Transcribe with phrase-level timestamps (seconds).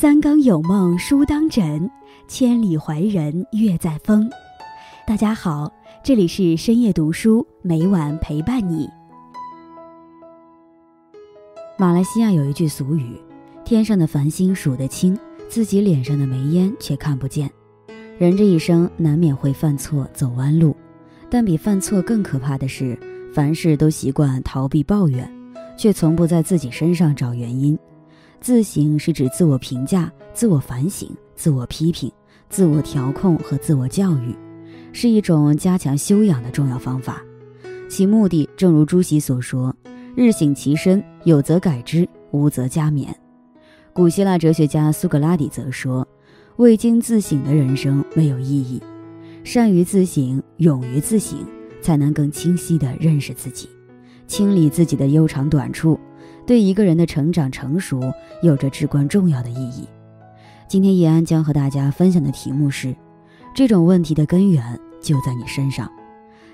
[0.00, 1.90] 三更有梦书当枕，
[2.26, 4.30] 千里怀人月在风。
[5.06, 5.70] 大家好，
[6.02, 8.88] 这里是深夜读书，每晚陪伴你。
[11.78, 13.20] 马来西亚有一句俗语
[13.62, 15.14] ：“天上的繁星数得清，
[15.50, 17.50] 自己脸上的煤烟却看不见。”
[18.18, 20.74] 人这一生难免会犯错、走弯路，
[21.28, 22.98] 但比犯错更可怕的是，
[23.34, 25.30] 凡事都习惯逃避抱怨，
[25.76, 27.78] 却从不在自己身上找原因。
[28.40, 32.10] 自省是指自我评价、自我反省、自我批评、
[32.48, 34.34] 自我调控和自我教育，
[34.92, 37.22] 是一种加强修养的重要方法。
[37.88, 39.74] 其目的正如朱熹所说
[40.16, 43.08] ：“日省其身，有则改之，无则加勉。”
[43.92, 46.06] 古希腊哲学家苏格拉底则说。
[46.56, 48.82] 未经自省的人生没有意义，
[49.44, 51.38] 善于自省、勇于自省，
[51.80, 53.66] 才能更清晰地认识自己，
[54.26, 55.98] 清理自己的优长短处，
[56.46, 58.00] 对一个人的成长成熟
[58.42, 59.86] 有着至关重要的意义。
[60.68, 62.94] 今天叶安将和大家分享的题目是：
[63.54, 65.90] 这种问题的根源就在你身上。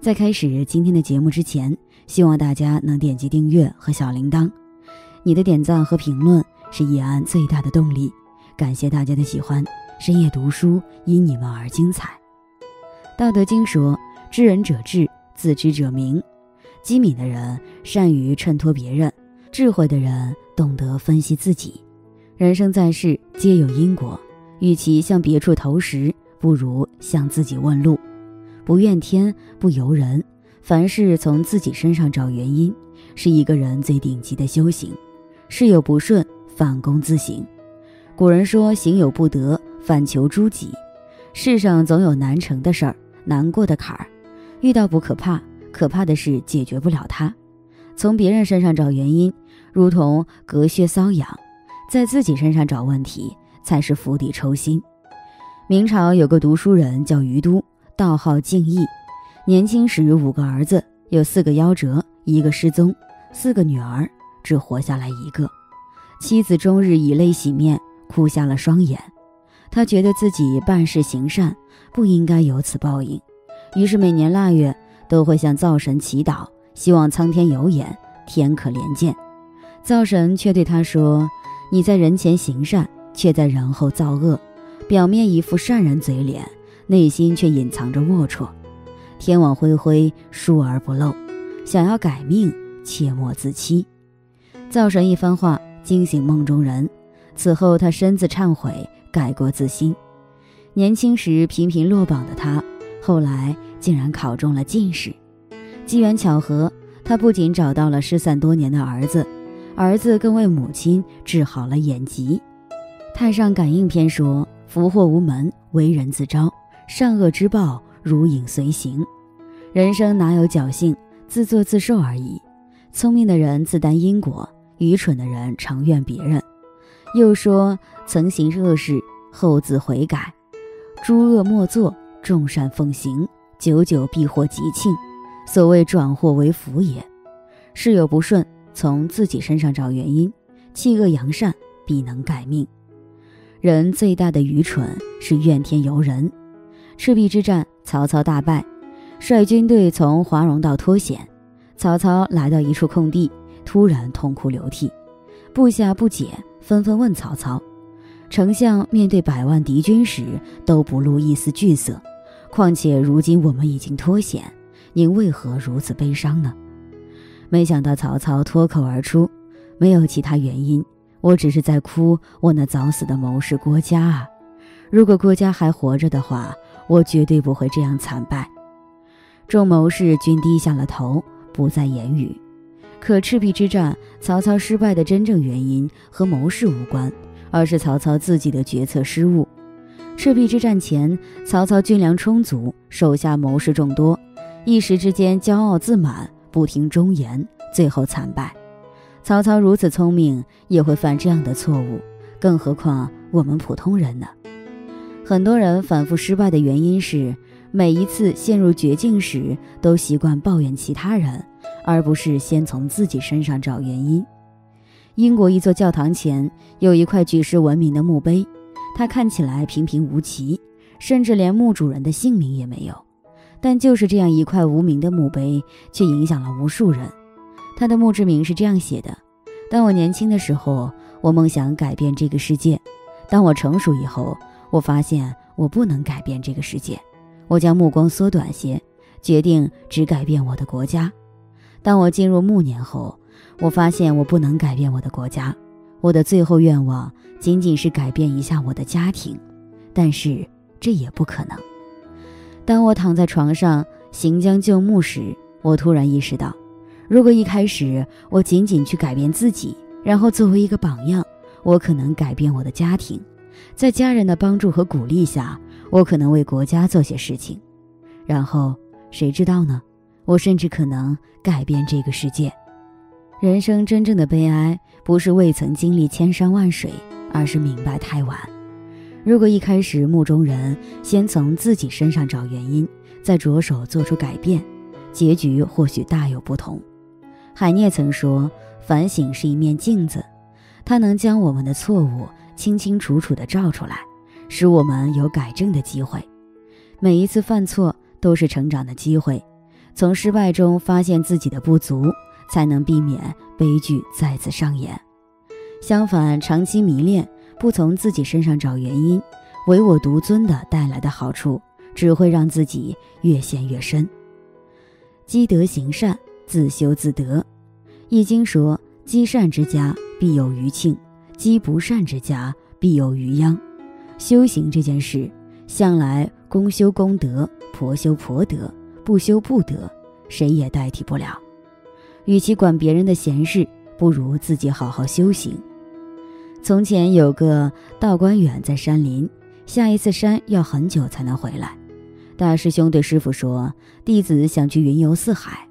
[0.00, 1.76] 在开始今天的节目之前，
[2.06, 4.50] 希望大家能点击订阅和小铃铛，
[5.22, 8.12] 你的点赞和评论是叶安最大的动力。
[8.56, 9.64] 感谢大家的喜欢。
[10.00, 12.10] 深夜读书，因你们而精彩。
[13.16, 13.98] 道德经说
[14.30, 16.22] ：“知人者智，自知者明。”
[16.84, 19.12] 机敏的人善于衬托别人，
[19.58, 21.82] 智慧的人懂得分析自己。
[22.36, 24.16] 人生在世，皆有因果，
[24.60, 27.98] 与其向别处投石，不如向自己问路。
[28.64, 30.22] 不怨天，不尤人，
[30.62, 32.72] 凡事从自己身上找原因，
[33.16, 34.92] 是一个人最顶级的修行。
[35.48, 37.44] 事有不顺，反躬自省。
[38.14, 40.70] 古人说：“行有不得。”反求诸己，
[41.32, 44.06] 世上总有难成的事儿，难过的坎儿，
[44.60, 45.42] 遇到不可怕，
[45.72, 47.34] 可怕的是解决不了它。
[47.96, 49.32] 从别人身上找原因，
[49.78, 51.28] 如同隔靴搔痒，
[51.88, 53.32] 在自己身上找问题，
[53.62, 54.82] 才是釜底抽薪。
[55.68, 57.62] 明朝有个读书人叫于都，
[57.96, 58.84] 道号敬义，
[59.46, 62.92] 年轻时五个儿子，有四个夭折，一个失踪，
[63.32, 64.10] 四个女儿
[64.42, 65.48] 只活下来一个，
[66.20, 69.00] 妻子终日以泪洗面，哭瞎了双眼。
[69.70, 71.56] 他觉得自己办事行善，
[71.92, 73.20] 不应该有此报应，
[73.76, 74.76] 于是每年腊月
[75.08, 79.14] 都会向灶神祈祷，希望苍天有眼，天可怜见。
[79.88, 81.26] 灶神却对他说
[81.72, 84.38] ：“你在人前行善，却在人后造恶，
[84.86, 86.46] 表面一副善人嘴脸，
[86.86, 88.46] 内心却隐藏着龌龊。
[89.18, 91.14] 天网恢恢，疏而不漏，
[91.64, 92.54] 想要改命，
[92.84, 93.86] 切莫自欺。”
[94.68, 96.86] 灶神一番话惊醒梦中人，
[97.34, 98.86] 此后他深自忏悔。
[99.10, 99.96] 改过自新，
[100.74, 102.62] 年轻时频频落榜的他，
[103.00, 105.14] 后来竟然考中了进士。
[105.86, 106.70] 机缘巧合，
[107.02, 109.26] 他不仅找到了失散多年的儿子，
[109.78, 112.42] 儿子更为母亲治好了眼疾。
[113.14, 116.48] 《太上感应篇》说：“福祸无门，为人自招；
[116.88, 119.06] 善恶之报，如影随形。
[119.72, 120.96] 人生哪有侥幸，
[121.28, 122.42] 自作自受而已。
[122.90, 126.42] 聪明的人自担因果，愚蠢的人常怨别人。”
[127.14, 128.98] 又说：“曾行恶事，
[129.30, 130.18] 后自悔改；
[131.04, 133.28] 诸恶莫作，众善奉行，
[133.60, 134.92] 久久必获吉庆。
[135.46, 137.00] 所谓转祸为福也。
[137.74, 138.44] 事有不顺，
[138.78, 140.32] 从自己身上找原因，
[140.72, 141.52] 弃恶扬善，
[141.84, 142.64] 必能改命。
[143.60, 146.30] 人最大的愚蠢是怨天尤人。
[146.96, 148.64] 赤壁之战，曹操大败，
[149.18, 151.28] 率军队从华容道脱险。
[151.76, 153.28] 曹操来到一处空地，
[153.64, 154.88] 突然痛哭流涕，
[155.52, 156.28] 部下不解。”
[156.62, 157.60] 纷纷问曹操
[158.30, 160.24] ：“丞相面对百万敌军时
[160.64, 162.00] 都不露一丝惧色，
[162.48, 164.44] 况且如今我们已经脱险，
[164.92, 166.54] 您为何如此悲伤呢？”
[167.48, 169.30] 没想到曹操脱口而出
[169.78, 170.84] ：“没有其他原因，
[171.20, 174.28] 我只是在哭我那早死的谋士郭嘉啊！
[174.90, 176.54] 如果郭嘉还活着的话，
[176.86, 178.48] 我绝对不会这样惨败。”
[179.48, 182.36] 众谋士均低下了头，不再言语。
[183.00, 187.10] 可赤壁之战，曹操失败的真正原因和谋士无关，
[187.50, 189.48] 而是曹操自己的决策失误。
[190.16, 194.18] 赤壁之战前，曹操军粮充足，手下谋士众多，
[194.66, 198.54] 一时之间骄傲自满，不听忠言，最后惨败。
[199.22, 202.00] 曹操如此聪明，也会犯这样的错误，
[202.40, 204.26] 更何况我们普通人呢？
[205.24, 207.36] 很多人反复失败的原因是，
[207.70, 211.44] 每一次陷入绝境时，都习惯抱怨其他人。
[211.84, 214.24] 而不是先从自己身上找原因。
[215.14, 216.50] 英国一座教堂前
[216.80, 218.46] 有一块举世闻名的墓碑，
[218.94, 220.60] 它看起来平平无奇，
[220.98, 223.07] 甚至连墓主人的姓名也没有。
[223.60, 225.62] 但就是这样一块无名的墓碑，
[225.92, 227.08] 却影响了无数人。
[227.76, 229.16] 他的墓志铭是这样写的
[229.70, 230.90] ：“当我年轻的时候，
[231.20, 232.76] 我梦想改变这个世界；
[233.28, 234.36] 当我成熟以后，
[234.70, 236.98] 我发现我不能改变这个世界，
[237.46, 238.80] 我将目光缩短些，
[239.22, 241.12] 决定只改变我的国家。
[241.82, 243.18] 当我进入暮年后，
[243.60, 245.54] 我发现我不能改变我的国家，
[246.00, 249.38] 我的最后愿望仅仅是改变一下我的家庭，
[249.92, 250.44] 但是
[250.80, 251.56] 这也不可能。
[252.68, 253.82] 当我躺在床上
[254.12, 256.54] 行将就木时，我突然意识到，
[257.08, 259.74] 如果一开始我仅仅去改变自己，
[260.04, 261.24] 然后作为一个榜样，
[261.62, 263.18] 我可能改变我的家庭，
[263.74, 267.58] 在家人的帮助和鼓励下，我可能为国家做些事情，
[268.26, 268.76] 然后
[269.10, 269.80] 谁知道呢？
[270.26, 272.52] 我甚至可能改变这个世界。
[273.40, 276.90] 人生真正的悲哀，不是未曾经历千山万水，
[277.32, 278.38] 而是明白太晚。
[279.28, 282.88] 如果一开始目中人，先从自己身上找原因，
[283.22, 284.64] 再着手做出改变，
[285.12, 286.80] 结局或许大有不同。
[287.54, 290.24] 海涅曾说：“反省是一面镜子，
[290.82, 292.26] 它能将我们的错误
[292.56, 293.98] 清清楚楚地照出来，
[294.48, 296.26] 使我们有改正的机会。
[296.98, 299.44] 每一次犯错都是成长的机会，
[299.94, 302.02] 从失败中发现自己的不足，
[302.50, 303.20] 才能避免
[303.58, 304.98] 悲剧再次上演。
[305.82, 307.28] 相反，长期迷恋。”
[307.58, 309.20] 不从自己身上找原因，
[309.66, 311.60] 唯我独尊的带来的好处，
[311.94, 314.08] 只会让自己越陷越深。
[315.26, 317.44] 积德行善，自修自得。
[318.08, 320.96] 易经说：“积善之家必有余庆，
[321.36, 323.58] 积不善之家必有余殃。”
[324.16, 325.30] 修行这件事，
[325.66, 328.72] 向来公修公德，婆修婆德，
[329.04, 329.90] 不修不得，
[330.28, 331.38] 谁也代替不了。
[332.24, 333.68] 与其管别人的闲事，
[333.98, 335.58] 不如自己好好修行。
[336.62, 339.28] 从前有个道观远在山林，
[339.64, 341.76] 下一次山要很久才能回来。
[342.36, 343.72] 大师兄对师傅说
[344.04, 345.66] ：“弟子想去云游四海。”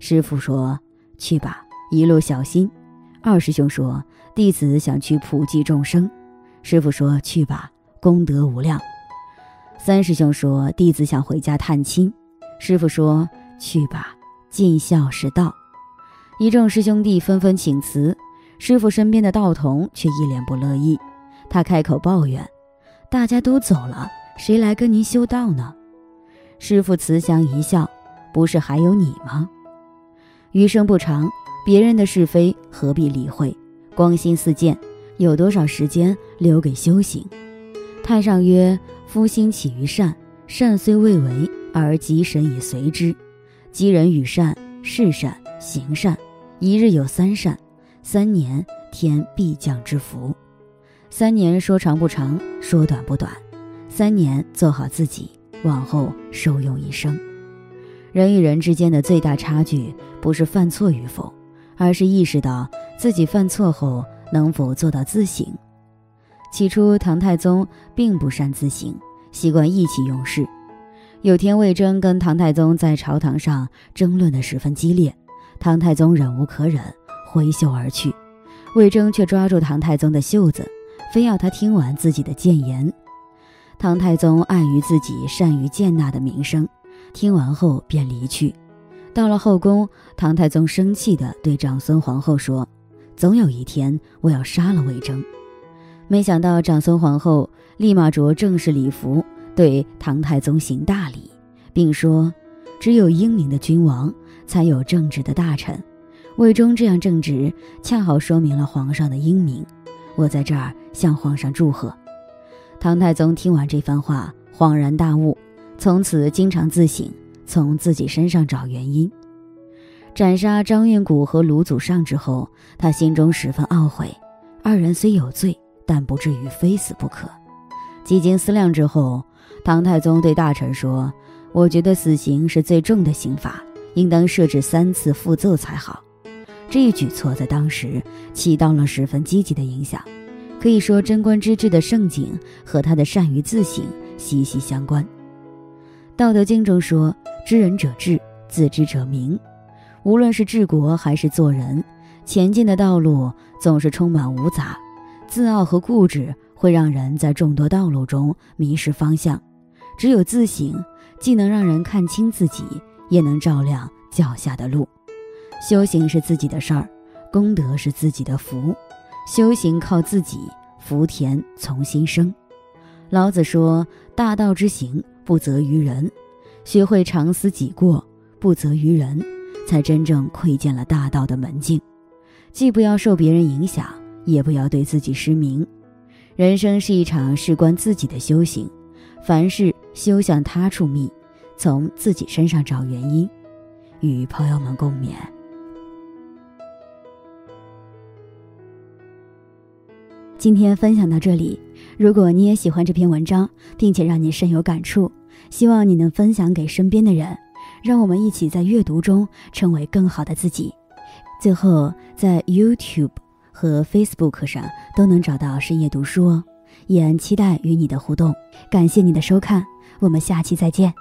[0.00, 0.78] 师傅说
[1.16, 2.68] ：“去吧，一路小心。”
[3.22, 4.02] 二师兄说
[4.34, 6.10] ：“弟子想去普济众生。”
[6.62, 7.70] 师傅说：“去吧，
[8.00, 8.80] 功德无量。”
[9.78, 12.12] 三师兄说：“弟子想回家探亲。”
[12.58, 13.28] 师傅说
[13.60, 14.14] ：“去吧，
[14.50, 15.54] 尽孝是道。”
[16.40, 18.16] 一众师兄弟纷纷请辞。
[18.64, 20.96] 师傅身边的道童却一脸不乐意，
[21.50, 22.48] 他开口抱怨
[23.10, 25.74] ：“大家都走了，谁来跟您修道呢？”
[26.60, 27.90] 师傅慈祥一笑
[28.32, 29.50] ：“不是还有你吗？”
[30.52, 31.28] 余生不长，
[31.66, 33.52] 别人的是非何必理会？
[33.96, 34.78] 光心似箭，
[35.16, 37.28] 有多少时间留给修行？
[38.04, 40.14] 太上曰：“夫心起于善，
[40.46, 43.12] 善虽未为，而吉神以随之。
[43.72, 46.16] 积人与善，事善，行善，
[46.60, 47.58] 一日有三善。”
[48.04, 50.34] 三年天必降之福，
[51.08, 53.30] 三年说长不长，说短不短，
[53.88, 55.30] 三年做好自己，
[55.62, 57.18] 往后受用一生。
[58.10, 61.32] 人与人之间的最大差距，不是犯错与否，
[61.76, 62.68] 而是意识到
[62.98, 65.46] 自己犯错后能否做到自省。
[66.52, 68.94] 起初，唐太宗并不善自省，
[69.30, 70.44] 习惯意气用事。
[71.22, 75.14] 有天，魏征跟唐太宗在朝堂上争论的十分激烈，
[75.60, 76.82] 唐太宗忍无可忍。
[77.32, 78.14] 挥袖而去，
[78.76, 80.70] 魏征却抓住唐太宗的袖子，
[81.14, 82.92] 非要他听完自己的谏言。
[83.78, 86.68] 唐太宗碍于自己善于谏纳的名声，
[87.14, 88.54] 听完后便离去。
[89.14, 92.68] 到了后宫，唐太宗生气地对长孙皇后说
[93.16, 95.24] ：“总有一天，我要杀了魏征。”
[96.08, 97.48] 没想到长孙皇后
[97.78, 99.24] 立马着正式礼服，
[99.56, 101.30] 对唐太宗行大礼，
[101.72, 102.32] 并说
[102.78, 104.12] ：“只有英明的君王，
[104.46, 105.82] 才有正直的大臣。”
[106.36, 109.64] 魏忠这样正直，恰好说明了皇上的英明。
[110.16, 111.94] 我在这儿向皇上祝贺。
[112.80, 115.36] 唐太宗听完这番话，恍然大悟，
[115.78, 117.08] 从此经常自省，
[117.46, 119.10] 从自己身上找原因。
[120.14, 124.14] 斩杀张运古和卢祖尚之后，他心中十分懊悔。
[124.62, 127.28] 二人虽有罪，但不至于非死不可。
[128.04, 129.24] 几经思量之后，
[129.64, 131.12] 唐太宗对大臣说
[131.52, 133.62] ：“我觉得死刑是最重的刑罚，
[133.94, 136.02] 应当设置三次复奏才好。”
[136.72, 138.02] 这一举措在当时
[138.32, 140.02] 起到了十分积极的影响，
[140.58, 142.32] 可以说贞观之治的盛景
[142.64, 143.84] 和他的善于自省
[144.16, 145.04] 息息相关。
[146.16, 147.14] 《道德经》中说
[147.46, 149.38] ：“知人者智，自知者明。”
[150.02, 151.84] 无论是治国还是做人，
[152.24, 154.78] 前进的道路总是充满芜杂，
[155.28, 159.38] 自傲和固执会让人在众多道路中迷失方向。
[159.98, 160.82] 只有自省，
[161.20, 162.64] 既能让人看清自己，
[163.10, 164.88] 也能照亮脚下的路。
[165.62, 166.88] 修行是自己的事儿，
[167.32, 168.74] 功德是自己的福。
[169.32, 170.40] 修行靠自己，
[170.80, 172.34] 福田从心生。
[173.10, 176.10] 老子说：“大道之行，不责于人。
[176.64, 178.04] 学会常思己过，
[178.40, 179.24] 不责于人，
[179.68, 181.80] 才真正窥见了大道的门径。
[182.50, 183.86] 既不要受别人影响，
[184.24, 185.64] 也不要对自己失明。
[186.34, 188.68] 人生是一场事关自己的修行，
[189.22, 191.08] 凡事休向他处觅，
[191.56, 193.30] 从自己身上找原因。
[194.00, 195.12] 与朋友们共勉。
[200.38, 201.58] 今天分享到这里，
[201.96, 205.10] 如果你也喜欢这篇文章，并且让你深有感触，
[205.50, 207.36] 希望你能分享给身边的人，
[207.82, 210.72] 让我们一起在阅读中成为更好的自己。
[211.40, 213.10] 最后，在 YouTube
[213.52, 214.64] 和 Facebook 上
[214.96, 216.44] 都能找到深夜读书哦，
[216.88, 218.34] 也期待与你的互动。
[218.70, 219.64] 感谢你的收看，
[220.00, 220.92] 我们下期再见。